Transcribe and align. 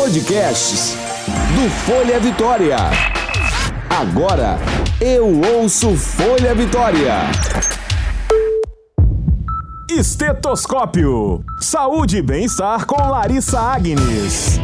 Podcasts 0.00 0.96
do 1.54 1.68
Folha 1.84 2.18
Vitória. 2.18 2.76
Agora 3.90 4.56
eu 4.98 5.26
ouço 5.58 5.94
Folha 5.94 6.54
Vitória. 6.54 7.16
Estetoscópio. 9.90 11.44
Saúde 11.60 12.16
e 12.16 12.22
bem-estar 12.22 12.86
com 12.86 12.96
Larissa 12.96 13.60
Agnes. 13.60 14.58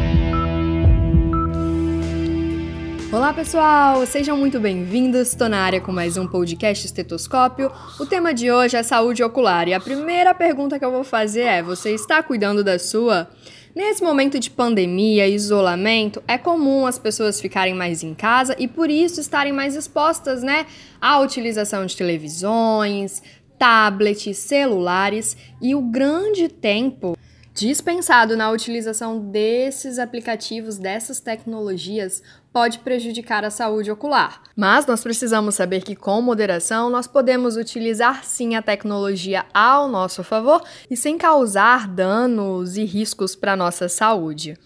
Olá 3.11 3.31
pessoal, 3.31 4.03
sejam 4.07 4.35
muito 4.35 4.59
bem-vindos. 4.59 5.27
Estou 5.27 5.47
na 5.47 5.59
área 5.59 5.79
com 5.79 5.91
mais 5.91 6.17
um 6.17 6.25
podcast 6.25 6.87
Estetoscópio. 6.87 7.71
O 7.99 8.07
tema 8.07 8.33
de 8.33 8.51
hoje 8.51 8.75
é 8.75 8.81
saúde 8.81 9.23
ocular 9.23 9.67
e 9.67 9.73
a 9.75 9.79
primeira 9.79 10.33
pergunta 10.33 10.79
que 10.79 10.83
eu 10.83 10.91
vou 10.91 11.03
fazer 11.03 11.41
é: 11.41 11.61
você 11.61 11.91
está 11.91 12.23
cuidando 12.23 12.63
da 12.63 12.79
sua? 12.79 13.29
Nesse 13.77 14.03
momento 14.03 14.39
de 14.39 14.49
pandemia 14.49 15.27
e 15.27 15.35
isolamento, 15.35 16.23
é 16.27 16.35
comum 16.35 16.87
as 16.87 16.97
pessoas 16.97 17.39
ficarem 17.39 17.75
mais 17.75 18.01
em 18.01 18.15
casa 18.15 18.55
e 18.57 18.67
por 18.67 18.89
isso 18.89 19.21
estarem 19.21 19.53
mais 19.53 19.75
expostas, 19.75 20.41
né, 20.41 20.65
à 20.99 21.19
utilização 21.19 21.85
de 21.85 21.95
televisões, 21.95 23.21
tablets, 23.59 24.35
celulares 24.35 25.37
e 25.61 25.75
o 25.75 25.81
grande 25.83 26.47
tempo 26.47 27.15
dispensado 27.53 28.35
na 28.35 28.49
utilização 28.49 29.19
desses 29.19 29.99
aplicativos, 29.99 30.79
dessas 30.79 31.19
tecnologias, 31.19 32.23
pode 32.57 32.79
prejudicar 32.79 33.45
a 33.45 33.51
saúde 33.51 33.91
ocular. 33.91 34.41
Mas 34.55 34.87
nós 34.87 35.03
precisamos 35.03 35.53
saber 35.53 35.83
que, 35.83 35.95
com 35.95 36.19
moderação, 36.23 36.89
nós 36.89 37.05
podemos 37.05 37.55
utilizar 37.55 38.23
sim 38.23 38.55
a 38.55 38.63
tecnologia 38.63 39.45
ao 39.53 39.87
nosso 39.87 40.23
favor 40.23 40.63
e 40.89 40.97
sem 40.97 41.19
causar 41.19 41.87
danos 41.87 42.75
e 42.75 42.83
riscos 42.83 43.35
para 43.35 43.55
nossa 43.55 43.87
saúde. 43.87 44.57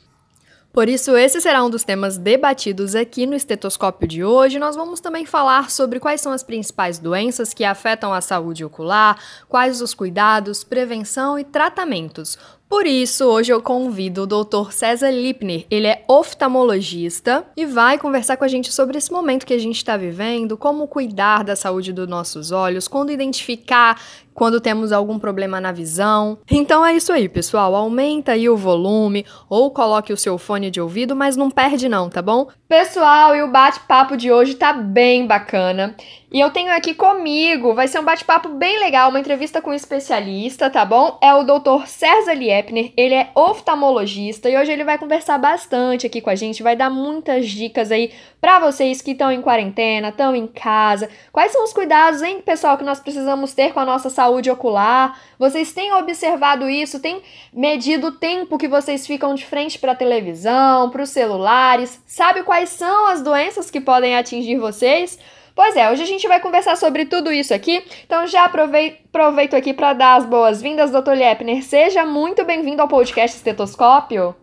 Por 0.73 0.87
isso, 0.87 1.17
esse 1.17 1.41
será 1.41 1.63
um 1.65 1.69
dos 1.69 1.83
temas 1.83 2.17
debatidos 2.17 2.95
aqui 2.95 3.25
no 3.25 3.35
estetoscópio 3.35 4.07
de 4.07 4.23
hoje. 4.23 4.57
Nós 4.57 4.73
vamos 4.73 5.01
também 5.01 5.25
falar 5.25 5.69
sobre 5.69 5.99
quais 5.99 6.21
são 6.21 6.31
as 6.31 6.43
principais 6.43 6.97
doenças 6.97 7.53
que 7.53 7.65
afetam 7.65 8.13
a 8.13 8.21
saúde 8.21 8.63
ocular, 8.63 9.19
quais 9.49 9.81
os 9.81 9.93
cuidados, 9.93 10.63
prevenção 10.63 11.37
e 11.37 11.43
tratamentos. 11.43 12.37
Por 12.69 12.87
isso, 12.87 13.25
hoje 13.25 13.51
eu 13.51 13.61
convido 13.61 14.23
o 14.23 14.25
Dr. 14.25 14.71
César 14.71 15.11
Lipner. 15.11 15.65
Ele 15.69 15.87
é 15.87 16.05
oftalmologista 16.07 17.45
e 17.57 17.65
vai 17.65 17.97
conversar 17.97 18.37
com 18.37 18.45
a 18.45 18.47
gente 18.47 18.71
sobre 18.71 18.97
esse 18.97 19.11
momento 19.11 19.45
que 19.45 19.53
a 19.53 19.59
gente 19.59 19.75
está 19.75 19.97
vivendo, 19.97 20.55
como 20.55 20.87
cuidar 20.87 21.43
da 21.43 21.53
saúde 21.53 21.91
dos 21.91 22.07
nossos 22.07 22.49
olhos, 22.49 22.87
quando 22.87 23.11
identificar 23.11 24.01
quando 24.41 24.59
temos 24.59 24.91
algum 24.91 25.19
problema 25.19 25.61
na 25.61 25.71
visão. 25.71 26.39
Então 26.49 26.83
é 26.83 26.95
isso 26.95 27.13
aí, 27.13 27.29
pessoal. 27.29 27.75
Aumenta 27.75 28.31
aí 28.31 28.49
o 28.49 28.57
volume 28.57 29.23
ou 29.47 29.69
coloque 29.69 30.11
o 30.11 30.17
seu 30.17 30.35
fone 30.35 30.71
de 30.71 30.81
ouvido, 30.81 31.15
mas 31.15 31.37
não 31.37 31.51
perde 31.51 31.87
não, 31.87 32.09
tá 32.09 32.23
bom? 32.23 32.47
Pessoal, 32.67 33.35
e 33.35 33.43
o 33.43 33.51
bate-papo 33.51 34.17
de 34.17 34.31
hoje 34.31 34.55
tá 34.55 34.73
bem 34.73 35.27
bacana. 35.27 35.95
E 36.33 36.39
eu 36.39 36.49
tenho 36.49 36.71
aqui 36.71 36.93
comigo, 36.93 37.73
vai 37.73 37.89
ser 37.89 37.99
um 37.99 38.05
bate-papo 38.05 38.47
bem 38.47 38.79
legal, 38.79 39.09
uma 39.09 39.19
entrevista 39.19 39.61
com 39.61 39.71
um 39.71 39.73
especialista, 39.73 40.69
tá 40.69 40.85
bom? 40.85 41.17
É 41.21 41.33
o 41.33 41.43
Dr. 41.43 41.85
César 41.87 42.33
Liepner, 42.33 42.93
ele 42.95 43.13
é 43.13 43.29
oftalmologista 43.35 44.49
e 44.49 44.57
hoje 44.57 44.71
ele 44.71 44.85
vai 44.85 44.97
conversar 44.97 45.37
bastante 45.37 46.07
aqui 46.07 46.21
com 46.21 46.29
a 46.29 46.35
gente, 46.35 46.63
vai 46.63 46.73
dar 46.73 46.89
muitas 46.89 47.49
dicas 47.49 47.91
aí 47.91 48.13
para 48.39 48.59
vocês 48.59 49.01
que 49.01 49.11
estão 49.11 49.29
em 49.29 49.41
quarentena, 49.41 50.07
estão 50.07 50.33
em 50.33 50.47
casa. 50.47 51.09
Quais 51.33 51.51
são 51.51 51.65
os 51.65 51.73
cuidados, 51.73 52.21
hein, 52.21 52.41
pessoal, 52.41 52.77
que 52.77 52.85
nós 52.85 53.01
precisamos 53.01 53.53
ter 53.53 53.73
com 53.73 53.81
a 53.81 53.85
nossa 53.85 54.09
saúde 54.09 54.49
ocular? 54.49 55.19
Vocês 55.37 55.73
têm 55.73 55.91
observado 55.95 56.69
isso? 56.69 57.01
Têm 57.01 57.21
medido 57.51 58.07
o 58.07 58.11
tempo 58.13 58.57
que 58.57 58.69
vocês 58.69 59.05
ficam 59.05 59.35
de 59.35 59.45
frente 59.45 59.77
para 59.77 59.91
a 59.91 59.95
televisão, 59.95 60.89
para 60.91 61.03
os 61.03 61.09
celulares? 61.09 62.01
Sabe 62.07 62.43
quais 62.43 62.69
são 62.69 63.07
as 63.07 63.21
doenças 63.21 63.69
que 63.69 63.81
podem 63.81 64.15
atingir 64.15 64.55
vocês? 64.57 65.19
Pois 65.55 65.75
é, 65.75 65.91
hoje 65.91 66.03
a 66.03 66.05
gente 66.05 66.27
vai 66.27 66.39
conversar 66.39 66.77
sobre 66.77 67.05
tudo 67.05 67.31
isso 67.31 67.53
aqui, 67.53 67.85
então 68.05 68.25
já 68.25 68.45
aproveito 68.45 69.53
aqui 69.53 69.73
para 69.73 69.93
dar 69.93 70.15
as 70.15 70.25
boas-vindas, 70.25 70.91
Dr. 70.91 71.13
Liepner. 71.13 71.61
Seja 71.63 72.05
muito 72.05 72.45
bem-vindo 72.45 72.81
ao 72.81 72.87
podcast 72.87 73.37
Estetoscópio. 73.37 74.35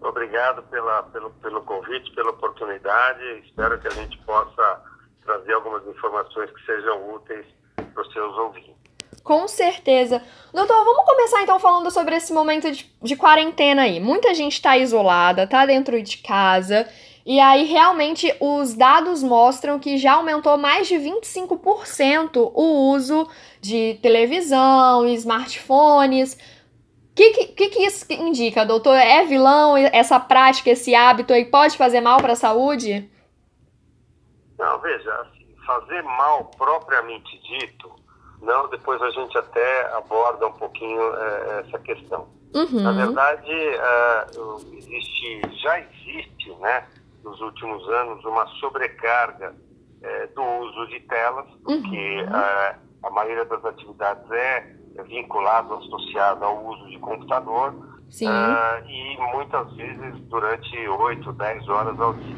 Obrigado 0.00 0.62
pela, 0.64 1.02
pelo, 1.04 1.30
pelo 1.30 1.62
convite, 1.62 2.10
pela 2.14 2.30
oportunidade. 2.30 3.22
Espero 3.44 3.78
que 3.78 3.86
a 3.86 3.90
gente 3.92 4.18
possa 4.18 4.82
trazer 5.24 5.52
algumas 5.52 5.86
informações 5.86 6.50
que 6.50 6.64
sejam 6.64 7.14
úteis 7.14 7.46
para 7.76 8.02
os 8.02 8.12
seus 8.12 8.36
ouvintes. 8.36 8.72
Com 9.22 9.46
certeza. 9.46 10.20
Doutor, 10.52 10.84
vamos 10.84 11.04
começar 11.04 11.42
então 11.42 11.60
falando 11.60 11.90
sobre 11.90 12.16
esse 12.16 12.32
momento 12.32 12.70
de, 12.72 12.92
de 13.00 13.14
quarentena 13.14 13.82
aí. 13.82 14.00
Muita 14.00 14.34
gente 14.34 14.54
está 14.54 14.76
isolada, 14.76 15.44
está 15.44 15.64
dentro 15.64 16.02
de 16.02 16.18
casa. 16.18 16.88
E 17.24 17.38
aí, 17.38 17.64
realmente, 17.64 18.34
os 18.40 18.74
dados 18.74 19.22
mostram 19.22 19.78
que 19.78 19.96
já 19.96 20.14
aumentou 20.14 20.58
mais 20.58 20.88
de 20.88 20.96
25% 20.96 22.50
o 22.52 22.90
uso 22.92 23.28
de 23.60 23.98
televisão, 24.02 25.06
smartphones. 25.06 26.34
O 26.34 27.14
que, 27.14 27.46
que, 27.48 27.68
que 27.68 27.86
isso 27.86 28.04
indica, 28.10 28.66
doutor? 28.66 28.96
É 28.96 29.24
vilão 29.24 29.76
essa 29.76 30.18
prática, 30.18 30.70
esse 30.70 30.94
hábito 30.94 31.32
aí 31.32 31.44
pode 31.44 31.76
fazer 31.76 32.00
mal 32.00 32.18
para 32.18 32.32
a 32.32 32.36
saúde? 32.36 33.08
Não, 34.58 34.80
veja, 34.80 35.12
assim, 35.20 35.46
fazer 35.64 36.02
mal 36.02 36.46
propriamente 36.56 37.38
dito, 37.42 37.92
não, 38.42 38.68
depois 38.68 39.00
a 39.00 39.10
gente 39.10 39.38
até 39.38 39.92
aborda 39.94 40.48
um 40.48 40.52
pouquinho 40.52 41.00
é, 41.14 41.60
essa 41.60 41.78
questão. 41.78 42.26
Uhum. 42.54 42.82
Na 42.82 42.92
verdade, 42.92 43.52
é, 43.52 44.26
existe, 44.76 45.40
já 45.62 45.78
existe, 45.80 46.52
né? 46.60 46.86
Nos 47.24 47.40
últimos 47.40 47.88
anos 47.88 48.24
uma 48.24 48.46
sobrecarga 48.58 49.54
é, 50.02 50.26
do 50.28 50.42
uso 50.42 50.86
de 50.88 51.00
telas, 51.00 51.46
porque 51.64 52.22
uhum. 52.22 52.34
a, 52.34 52.74
a 53.04 53.10
maioria 53.10 53.44
das 53.44 53.64
atividades 53.64 54.30
é 54.30 54.76
vinculada, 55.04 55.74
associada 55.74 56.44
ao 56.44 56.64
uso 56.66 56.88
de 56.88 56.98
computador, 56.98 57.72
uh, 57.72 58.88
e 58.88 59.16
muitas 59.32 59.72
vezes 59.74 60.20
durante 60.28 60.88
8, 60.88 61.32
10 61.32 61.68
horas 61.68 62.00
ao 62.00 62.14
dia. 62.14 62.36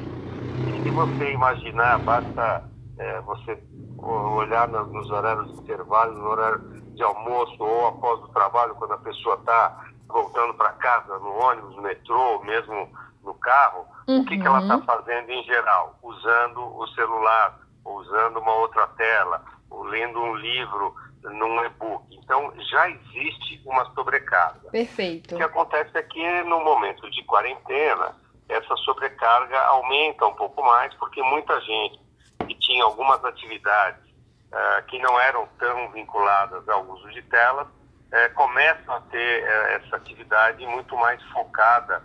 E 0.69 0.83
se 0.83 0.91
você 0.91 1.33
imaginar, 1.33 1.99
basta 2.01 2.71
é, 2.99 3.21
você 3.22 3.59
olhar 3.99 4.69
nos 4.69 5.11
horários 5.11 5.51
de 5.53 5.61
intervalo, 5.61 6.15
no 6.15 6.28
horário 6.28 6.61
de 6.95 7.03
almoço 7.03 7.56
ou 7.59 7.89
após 7.89 8.21
o 8.21 8.28
trabalho, 8.28 8.75
quando 8.75 8.93
a 8.93 8.99
pessoa 8.99 9.37
está 9.37 9.84
voltando 10.09 10.55
para 10.55 10.71
casa, 10.72 11.19
no 11.19 11.31
ônibus, 11.31 11.75
no 11.77 11.83
metrô, 11.83 12.41
mesmo 12.45 12.89
no 13.24 13.34
carro, 13.34 13.86
uhum. 14.06 14.20
o 14.20 14.24
que, 14.24 14.38
que 14.38 14.46
ela 14.46 14.60
está 14.60 14.76
uhum. 14.76 14.84
fazendo 14.84 15.30
em 15.30 15.42
geral? 15.44 15.98
Usando 16.02 16.76
o 16.76 16.86
celular, 16.88 17.58
usando 17.84 18.38
uma 18.38 18.54
outra 18.56 18.86
tela, 18.88 19.42
ou 19.70 19.82
lendo 19.84 20.20
um 20.20 20.36
livro 20.36 20.94
num 21.22 21.64
e-book. 21.64 22.04
Então, 22.12 22.52
já 22.70 22.88
existe 22.90 23.62
uma 23.64 23.84
sobrecarga. 23.94 24.70
Perfeito. 24.70 25.34
O 25.34 25.38
que 25.38 25.42
acontece 25.42 25.90
é 25.94 26.02
que 26.02 26.42
no 26.42 26.60
momento 26.62 27.10
de 27.10 27.24
quarentena, 27.24 28.14
essa 28.48 28.76
sobrecarga 28.76 29.58
aumenta 29.66 30.26
um 30.26 30.34
pouco 30.34 30.62
mais, 30.62 30.92
porque 30.94 31.22
muita 31.22 31.58
gente 31.62 32.00
que 32.46 32.54
tinha 32.56 32.84
algumas 32.84 33.24
atividades 33.24 34.04
uh, 34.52 34.84
que 34.86 34.98
não 34.98 35.18
eram 35.18 35.48
tão 35.58 35.91
vinculadas 35.92 36.68
ao 36.68 36.84
uso 36.84 37.08
de 37.10 37.22
telas, 37.22 37.66
uh, 37.66 38.34
começam 38.34 38.94
a 38.94 39.00
ter 39.02 39.42
uh, 39.42 39.46
essa 39.76 39.96
atividade 39.96 40.66
muito 40.66 40.94
mais 40.96 41.22
focada 41.30 42.02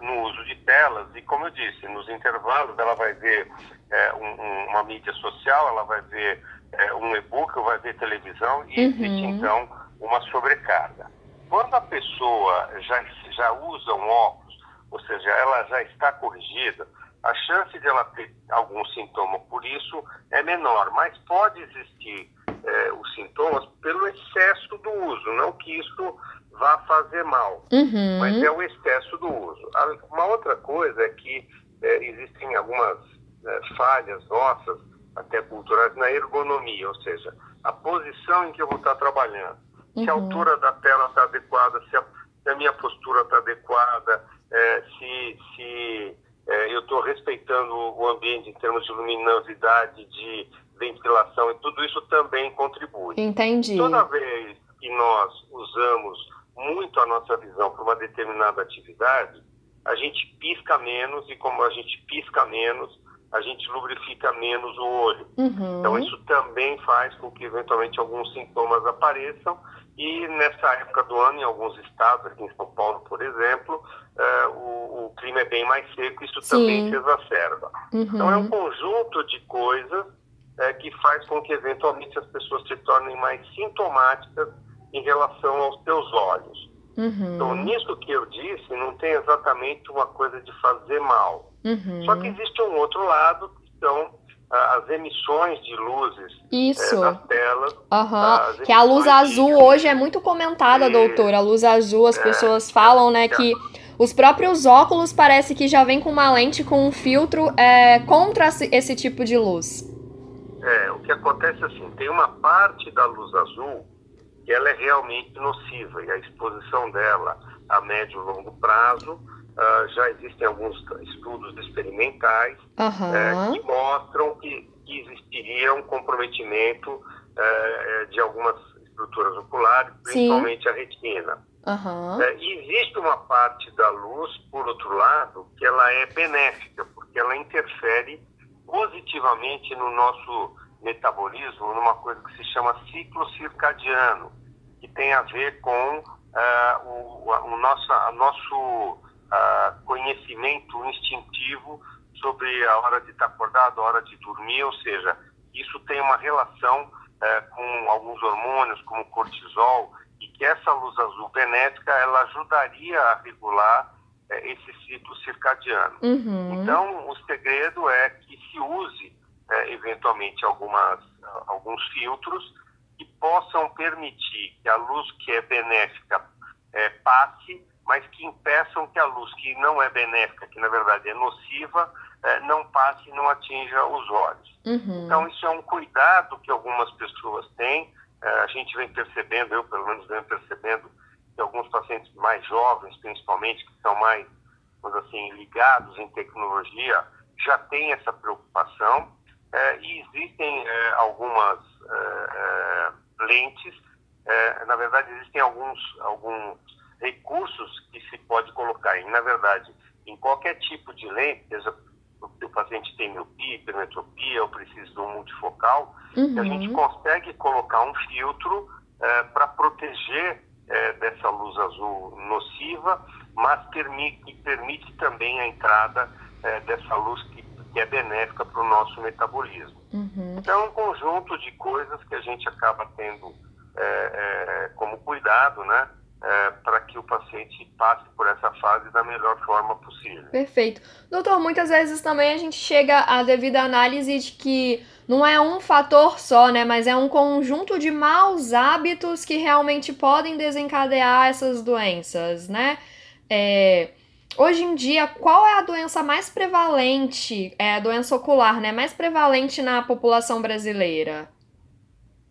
no 0.00 0.22
uso 0.22 0.44
de 0.44 0.56
telas 0.56 1.06
e, 1.14 1.22
como 1.22 1.46
eu 1.46 1.50
disse, 1.50 1.86
nos 1.88 2.08
intervalos 2.08 2.78
ela 2.78 2.94
vai 2.94 3.12
ver 3.14 3.50
é, 3.90 4.14
um, 4.14 4.40
um, 4.40 4.68
uma 4.70 4.82
mídia 4.84 5.12
social, 5.14 5.68
ela 5.68 5.84
vai 5.84 6.00
ver 6.02 6.42
é, 6.72 6.94
um 6.94 7.14
e-book, 7.16 7.54
vai 7.60 7.78
ver 7.78 7.96
televisão 7.98 8.64
e 8.68 8.80
uhum. 8.80 8.86
existe 8.86 9.24
então 9.24 9.68
uma 10.00 10.20
sobrecarga. 10.22 11.10
Quando 11.48 11.74
a 11.74 11.80
pessoa 11.80 12.70
já, 12.80 13.04
já 13.30 13.52
usa 13.52 13.94
um 13.94 14.08
óculos, 14.08 14.58
ou 14.90 15.00
seja, 15.00 15.30
ela 15.30 15.62
já 15.64 15.82
está 15.82 16.12
corrigida, 16.12 16.86
a 17.22 17.34
chance 17.34 17.78
de 17.78 17.86
ela 17.86 18.04
ter 18.04 18.34
algum 18.50 18.84
sintoma 18.86 19.38
por 19.40 19.64
isso 19.64 20.02
é 20.30 20.42
menor, 20.42 20.90
mas 20.92 21.16
pode 21.18 21.60
existir 21.60 22.30
é, 22.64 22.92
os 22.92 23.14
sintomas 23.14 23.64
pelo 23.82 24.06
excesso 24.08 24.78
do 24.78 24.90
uso, 24.90 25.32
não 25.32 25.52
que 25.52 25.78
isso 25.78 26.18
vá 26.58 26.78
fazer 26.86 27.22
mal, 27.24 27.64
uhum. 27.72 28.18
mas 28.18 28.42
é 28.42 28.50
o 28.50 28.62
excesso 28.62 29.16
do 29.18 29.32
uso. 29.32 29.70
Uma 30.10 30.26
outra 30.26 30.56
coisa 30.56 31.02
é 31.02 31.08
que 31.10 31.46
é, 31.82 32.08
existem 32.08 32.54
algumas 32.54 32.98
é, 33.44 33.60
falhas 33.76 34.26
nossas, 34.28 34.78
até 35.14 35.40
culturais, 35.42 35.94
na 35.96 36.10
ergonomia, 36.10 36.88
ou 36.88 36.94
seja, 36.96 37.34
a 37.64 37.72
posição 37.72 38.48
em 38.48 38.52
que 38.52 38.62
eu 38.62 38.66
vou 38.66 38.78
estar 38.78 38.94
trabalhando, 38.96 39.58
uhum. 39.96 40.04
se 40.04 40.10
a 40.10 40.14
uhum. 40.14 40.24
altura 40.24 40.56
da 40.58 40.72
tela 40.72 41.06
está 41.06 41.22
adequada, 41.24 41.80
se 41.88 41.96
a, 41.96 42.04
se 42.42 42.50
a, 42.50 42.54
minha 42.56 42.72
postura 42.74 43.22
está 43.22 43.38
adequada, 43.38 44.24
é, 44.50 44.82
se, 44.82 45.38
se 45.54 46.16
é, 46.48 46.74
eu 46.74 46.80
estou 46.80 47.00
respeitando 47.00 47.74
o 47.74 48.08
ambiente 48.08 48.50
em 48.50 48.54
termos 48.54 48.84
de 48.84 48.92
luminosidade, 48.92 50.04
de 50.04 50.48
ventilação, 50.78 51.50
e 51.50 51.54
tudo 51.56 51.84
isso 51.84 52.00
também 52.02 52.50
contribui. 52.52 53.14
Entendi. 53.18 53.76
Toda 53.76 54.04
vez 54.04 54.56
que 54.78 54.88
nós 54.90 55.32
usamos 55.50 56.35
muito 56.74 56.98
a 57.00 57.06
nossa 57.06 57.36
visão 57.36 57.70
para 57.70 57.82
uma 57.82 57.96
determinada 57.96 58.62
atividade, 58.62 59.42
a 59.84 59.94
gente 59.94 60.26
pisca 60.40 60.78
menos 60.78 61.28
e 61.30 61.36
como 61.36 61.62
a 61.62 61.70
gente 61.70 62.04
pisca 62.08 62.44
menos, 62.46 62.98
a 63.32 63.40
gente 63.40 63.68
lubrifica 63.70 64.32
menos 64.32 64.76
o 64.78 64.86
olho. 64.86 65.26
Uhum. 65.36 65.78
Então 65.80 65.98
isso 65.98 66.18
também 66.26 66.78
faz 66.80 67.14
com 67.16 67.30
que 67.30 67.44
eventualmente 67.44 67.98
alguns 68.00 68.32
sintomas 68.32 68.84
apareçam 68.86 69.58
e 69.96 70.28
nessa 70.28 70.74
época 70.74 71.04
do 71.04 71.18
ano, 71.18 71.40
em 71.40 71.42
alguns 71.42 71.78
estados, 71.78 72.26
aqui 72.26 72.42
em 72.42 72.54
São 72.54 72.66
Paulo, 72.66 73.00
por 73.08 73.22
exemplo, 73.22 73.76
uh, 73.76 74.50
o, 74.50 75.06
o, 75.06 75.14
clima 75.16 75.40
é 75.40 75.44
bem 75.46 75.66
mais 75.66 75.86
seco, 75.94 76.22
isso 76.22 76.42
Sim. 76.42 76.50
também 76.50 76.90
se 76.90 76.96
exacerba. 76.96 77.70
Uhum. 77.94 78.02
Então 78.02 78.30
é 78.30 78.36
um 78.36 78.48
conjunto 78.48 79.24
de 79.26 79.40
coisas 79.46 80.04
uh, 80.04 80.78
que 80.80 80.90
faz 81.00 81.24
com 81.26 81.40
que 81.40 81.52
eventualmente 81.52 82.18
as 82.18 82.26
pessoas 82.26 82.66
se 82.68 82.76
tornem 82.78 83.16
mais 83.16 83.40
sintomáticas 83.54 84.48
em 84.92 85.02
relação 85.02 85.54
aos 85.56 85.82
seus 85.84 86.12
olhos. 86.12 86.70
Uhum. 86.96 87.34
Então, 87.34 87.54
nisso 87.56 87.96
que 87.98 88.10
eu 88.10 88.24
disse, 88.26 88.70
não 88.70 88.96
tem 88.96 89.12
exatamente 89.12 89.90
uma 89.90 90.06
coisa 90.06 90.40
de 90.40 90.52
fazer 90.60 90.98
mal. 91.00 91.52
Uhum. 91.64 92.04
Só 92.04 92.16
que 92.16 92.28
existe 92.28 92.62
um 92.62 92.76
outro 92.76 93.04
lado, 93.04 93.50
que 93.50 93.78
são 93.80 94.10
ah, 94.50 94.78
as 94.78 94.88
emissões 94.88 95.62
de 95.64 95.76
luzes 95.76 96.32
Isso. 96.50 97.04
É, 97.04 97.14
telas. 97.28 97.72
Uhum. 97.74 98.64
Que 98.64 98.72
a 98.72 98.82
luz 98.82 99.06
azul 99.06 99.48
de... 99.48 99.54
hoje 99.62 99.88
é 99.88 99.94
muito 99.94 100.20
comentada, 100.20 100.86
e... 100.88 100.92
doutor. 100.92 101.34
A 101.34 101.40
luz 101.40 101.64
azul, 101.64 102.06
as 102.06 102.16
é. 102.18 102.22
pessoas 102.22 102.70
falam, 102.70 103.10
né, 103.10 103.28
que 103.28 103.52
os 103.98 104.12
próprios 104.12 104.64
óculos 104.64 105.12
parece 105.12 105.54
que 105.54 105.68
já 105.68 105.84
vem 105.84 106.00
com 106.00 106.10
uma 106.10 106.32
lente 106.32 106.64
com 106.64 106.86
um 106.86 106.92
filtro 106.92 107.52
é, 107.58 107.98
contra 108.00 108.48
esse 108.48 108.94
tipo 108.94 109.24
de 109.24 109.36
luz. 109.36 109.84
É, 110.62 110.90
o 110.92 110.98
que 111.00 111.12
acontece 111.12 111.62
é 111.62 111.66
assim, 111.66 111.90
tem 111.96 112.08
uma 112.08 112.28
parte 112.28 112.90
da 112.92 113.04
luz 113.06 113.34
azul 113.34 113.86
que 114.46 114.52
ela 114.52 114.70
é 114.70 114.74
realmente 114.74 115.34
nociva 115.34 116.04
e 116.04 116.10
a 116.10 116.18
exposição 116.18 116.90
dela 116.92 117.36
a 117.68 117.80
médio 117.80 118.20
e 118.20 118.24
longo 118.24 118.52
prazo 118.58 119.14
uh, 119.14 119.88
já 119.92 120.08
existem 120.10 120.46
alguns 120.46 120.76
estudos 121.02 121.58
experimentais 121.66 122.56
uhum. 122.78 123.50
uh, 123.50 123.52
que 123.52 123.60
mostram 123.66 124.34
que, 124.36 124.70
que, 124.86 125.00
existiria 125.00 125.74
um 125.74 125.82
comprometimento 125.82 126.92
uh, 126.92 128.06
de 128.10 128.20
algumas 128.20 128.54
estruturas 128.84 129.36
oculares, 129.38 129.92
principalmente 130.04 130.62
Sim. 130.62 130.68
a 130.68 130.72
retina. 130.72 131.46
Uhum. 131.66 132.22
existe 132.22 132.96
uma 132.96 133.16
parte 133.16 133.68
da 133.72 133.90
luz, 133.90 134.30
por 134.52 134.68
outro 134.68 134.94
lado, 134.94 135.48
que 135.58 135.66
ela 135.66 135.92
é 135.94 136.06
benéfica, 136.06 136.86
porque 136.94 137.18
ela 137.18 137.36
interfere 137.36 138.22
positivamente 138.64 139.74
no 139.74 139.90
nosso 139.90 140.56
metabolismo 140.82 141.74
numa 141.74 141.94
coisa 141.94 142.20
que 142.22 142.36
se 142.36 142.44
chama 142.52 142.78
ciclo 142.90 143.28
circadiano, 143.30 144.32
que 144.80 144.88
tem 144.88 145.12
a 145.12 145.22
ver 145.22 145.60
com 145.60 145.98
uh, 145.98 146.86
o, 146.86 147.30
o 147.30 147.56
nosso, 147.58 147.92
a 147.92 148.12
nosso 148.12 148.54
uh, 148.54 149.84
conhecimento 149.84 150.84
instintivo 150.86 151.80
sobre 152.20 152.66
a 152.66 152.78
hora 152.78 153.00
de 153.00 153.10
estar 153.10 153.26
acordado, 153.26 153.80
a 153.80 153.84
hora 153.84 154.02
de 154.02 154.16
dormir, 154.18 154.62
ou 154.64 154.72
seja, 154.74 155.16
isso 155.54 155.78
tem 155.80 156.00
uma 156.00 156.16
relação 156.16 156.84
uh, 156.84 157.54
com 157.54 157.90
alguns 157.90 158.22
hormônios, 158.22 158.80
como 158.82 159.04
cortisol, 159.06 159.92
e 160.20 160.28
que 160.28 160.44
essa 160.44 160.72
luz 160.72 160.98
azul 160.98 161.28
benéfica 161.30 161.92
ela 161.92 162.22
ajudaria 162.22 163.00
a 163.00 163.14
regular 163.22 163.94
esse 164.30 164.86
ciclo 164.86 165.14
circadiano. 165.16 165.98
Uhum. 166.02 166.62
Então, 166.62 167.08
o 167.08 167.16
segredo 167.26 167.88
é 167.88 168.10
que 168.10 168.36
se 168.36 168.58
use 168.58 169.15
eventualmente 169.68 170.44
algumas, 170.44 171.00
alguns 171.46 171.82
filtros 171.92 172.54
que 172.98 173.04
possam 173.20 173.68
permitir 173.70 174.58
que 174.62 174.68
a 174.68 174.76
luz 174.76 175.10
que 175.12 175.32
é 175.32 175.42
benéfica 175.42 176.24
é, 176.72 176.88
passe, 176.90 177.64
mas 177.84 178.06
que 178.08 178.24
impeçam 178.24 178.86
que 178.88 178.98
a 178.98 179.04
luz 179.04 179.32
que 179.34 179.54
não 179.56 179.80
é 179.80 179.88
benéfica, 179.90 180.46
que 180.48 180.60
na 180.60 180.68
verdade 180.68 181.08
é 181.08 181.14
nociva, 181.14 181.92
é, 182.22 182.40
não 182.40 182.66
passe 182.68 183.08
e 183.08 183.12
não 183.12 183.28
atinja 183.28 183.84
os 183.84 184.10
olhos. 184.10 184.58
Uhum. 184.64 185.04
Então, 185.04 185.28
isso 185.28 185.46
é 185.46 185.50
um 185.50 185.62
cuidado 185.62 186.38
que 186.40 186.50
algumas 186.50 186.90
pessoas 186.92 187.46
têm. 187.56 187.94
É, 188.22 188.28
a 188.40 188.46
gente 188.48 188.76
vem 188.76 188.88
percebendo, 188.88 189.54
eu 189.54 189.64
pelo 189.64 189.86
menos 189.86 190.06
venho 190.08 190.24
percebendo, 190.24 190.90
que 191.34 191.40
alguns 191.40 191.68
pacientes 191.68 192.12
mais 192.14 192.44
jovens, 192.46 192.96
principalmente, 192.96 193.64
que 193.64 193.80
são 193.82 193.94
mais, 194.00 194.26
vamos 194.82 194.98
assim, 195.06 195.30
ligados 195.34 195.96
em 195.98 196.08
tecnologia, 196.08 197.04
já 197.44 197.58
têm 197.58 197.92
essa 197.92 198.12
preocupação. 198.12 199.14
É, 199.52 199.78
e 199.80 200.00
existem 200.00 200.68
é, 200.68 200.90
algumas 200.94 201.58
é, 201.88 202.28
é, 202.34 203.24
lentes, 203.24 203.74
é, 204.26 204.64
na 204.66 204.76
verdade 204.76 205.10
existem 205.12 205.40
alguns, 205.40 205.78
alguns 206.00 206.58
recursos 207.00 207.88
que 207.92 208.00
se 208.10 208.18
pode 208.18 208.52
colocar 208.52 208.98
em, 208.98 209.08
na 209.10 209.20
verdade, 209.20 209.72
em 210.06 210.16
qualquer 210.16 210.54
tipo 210.56 210.92
de 210.94 211.08
lente, 211.10 211.44
seja 211.48 211.74
o 212.20 212.48
paciente 212.50 212.96
tem 212.96 213.12
miopia, 213.12 213.56
hipermetropia, 213.56 214.42
ou 214.42 214.48
precisa 214.48 214.90
de 214.90 214.98
um 214.98 215.14
multifocal, 215.14 215.94
uhum. 216.16 216.40
a 216.40 216.44
gente 216.44 216.72
consegue 216.72 217.32
colocar 217.34 217.82
um 217.82 217.94
filtro 217.94 218.68
para 219.32 219.46
proteger 219.48 220.42
dessa 220.98 221.28
luz 221.28 221.56
azul 221.58 222.16
nociva, 222.16 223.06
mas 223.34 223.64
permite, 223.66 224.34
permite 224.36 224.90
também 224.94 225.38
a 225.40 225.48
entrada 225.48 226.10
dessa 226.64 226.94
luz 226.96 227.22
que 227.34 227.45
que 227.76 227.80
é 227.80 227.84
benéfica 227.84 228.42
para 228.42 228.62
o 228.62 228.66
nosso 228.66 228.98
metabolismo. 229.02 229.78
Uhum. 229.92 230.36
Então, 230.38 230.62
é 230.62 230.64
um 230.64 230.72
conjunto 230.72 231.36
de 231.36 231.52
coisas 231.52 232.02
que 232.04 232.14
a 232.14 232.20
gente 232.22 232.48
acaba 232.48 232.90
tendo 232.96 233.34
é, 233.76 233.82
é, 233.84 234.70
como 234.76 234.96
cuidado, 234.96 235.62
né? 235.62 235.86
É, 236.24 236.50
para 236.64 236.80
que 236.80 236.98
o 236.98 237.02
paciente 237.02 237.70
passe 237.76 238.08
por 238.16 238.26
essa 238.26 238.50
fase 238.52 238.90
da 238.92 239.04
melhor 239.04 239.38
forma 239.44 239.76
possível. 239.76 240.24
Perfeito. 240.30 240.80
Doutor, 241.10 241.38
muitas 241.38 241.68
vezes 241.68 242.00
também 242.00 242.32
a 242.32 242.38
gente 242.38 242.56
chega 242.56 243.00
à 243.00 243.22
devida 243.22 243.60
análise 243.60 244.20
de 244.20 244.32
que 244.32 244.82
não 245.06 245.24
é 245.26 245.38
um 245.38 245.60
fator 245.60 246.18
só, 246.18 246.48
né? 246.48 246.64
Mas 246.64 246.86
é 246.86 246.96
um 246.96 247.10
conjunto 247.10 247.78
de 247.78 247.90
maus 247.90 248.54
hábitos 248.54 249.22
que 249.22 249.36
realmente 249.36 249.92
podem 249.92 250.38
desencadear 250.38 251.28
essas 251.28 251.62
doenças, 251.62 252.48
né? 252.48 252.78
É, 253.28 253.90
Hoje 254.38 254.62
em 254.62 254.74
dia, 254.74 255.06
qual 255.06 255.46
é 255.46 255.58
a 255.58 255.62
doença 255.62 256.02
mais 256.02 256.28
prevalente, 256.28 257.54
é 257.58 257.74
a 257.74 257.80
doença 257.80 258.14
ocular, 258.14 258.60
né, 258.60 258.72
mais 258.72 258.92
prevalente 258.92 259.62
na 259.62 259.82
população 259.82 260.42
brasileira? 260.42 261.28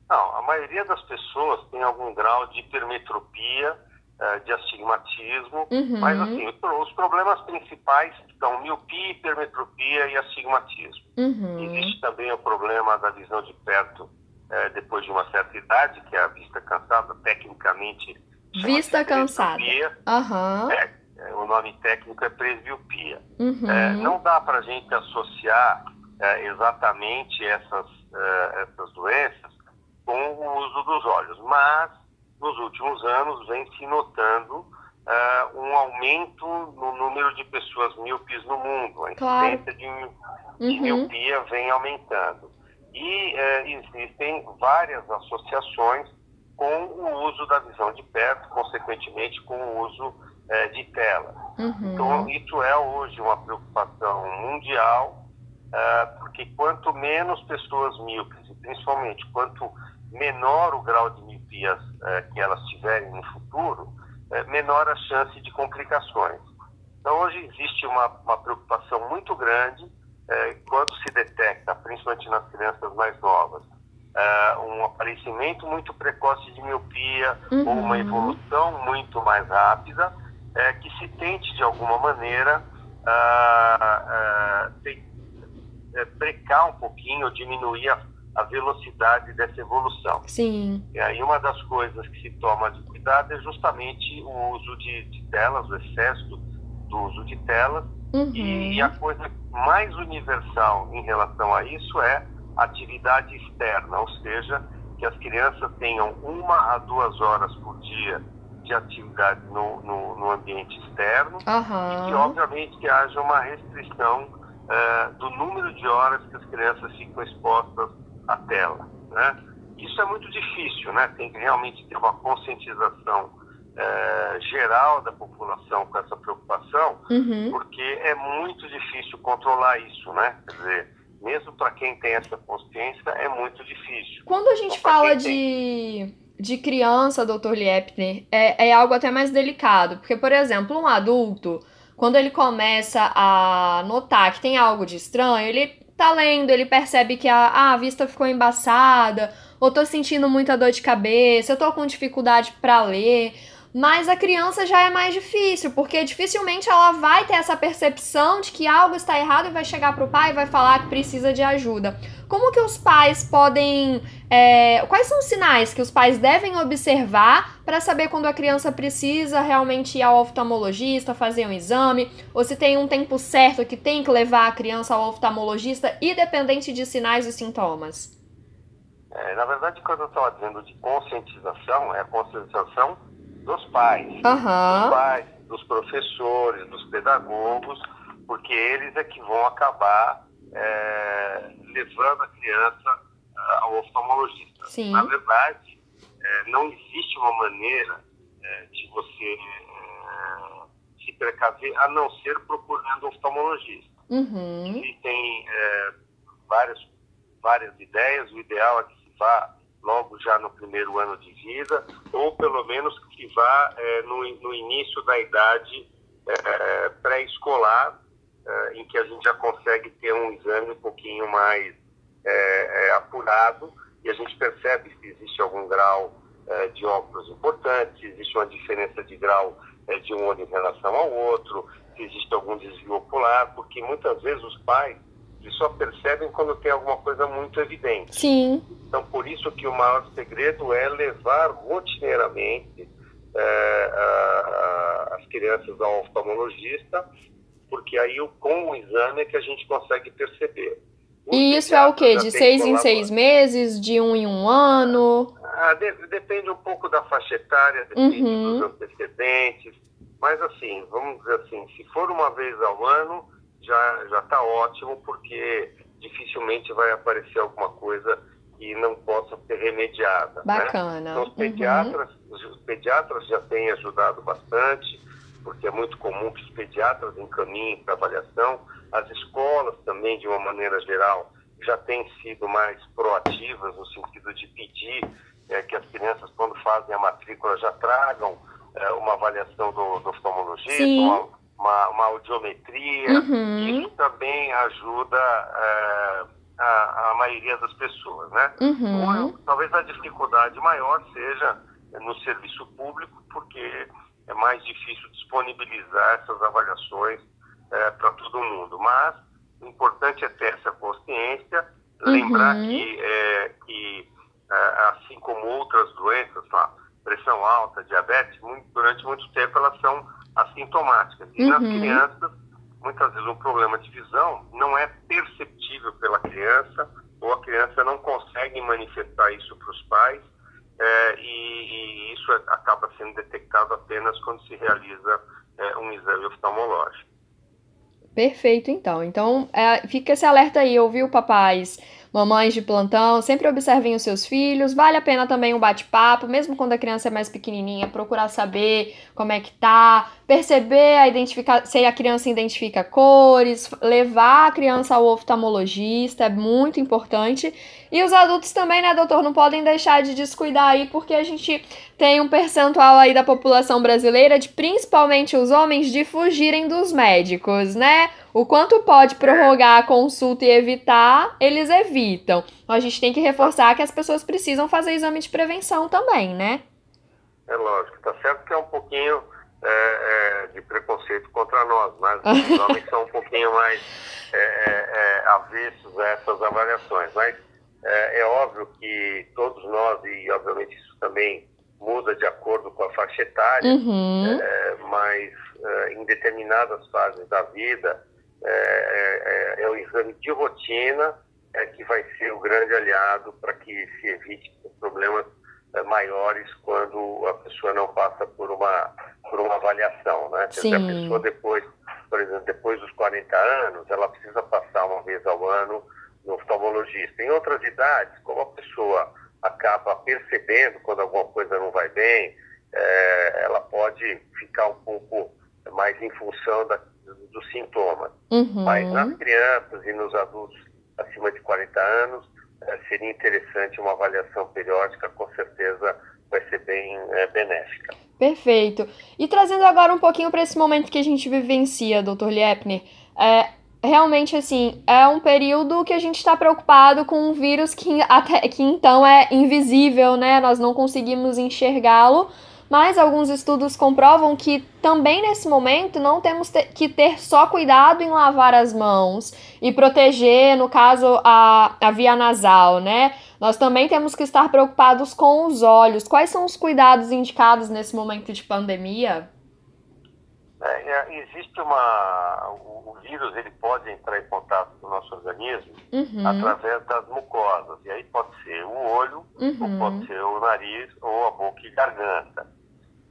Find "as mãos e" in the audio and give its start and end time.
458.54-459.72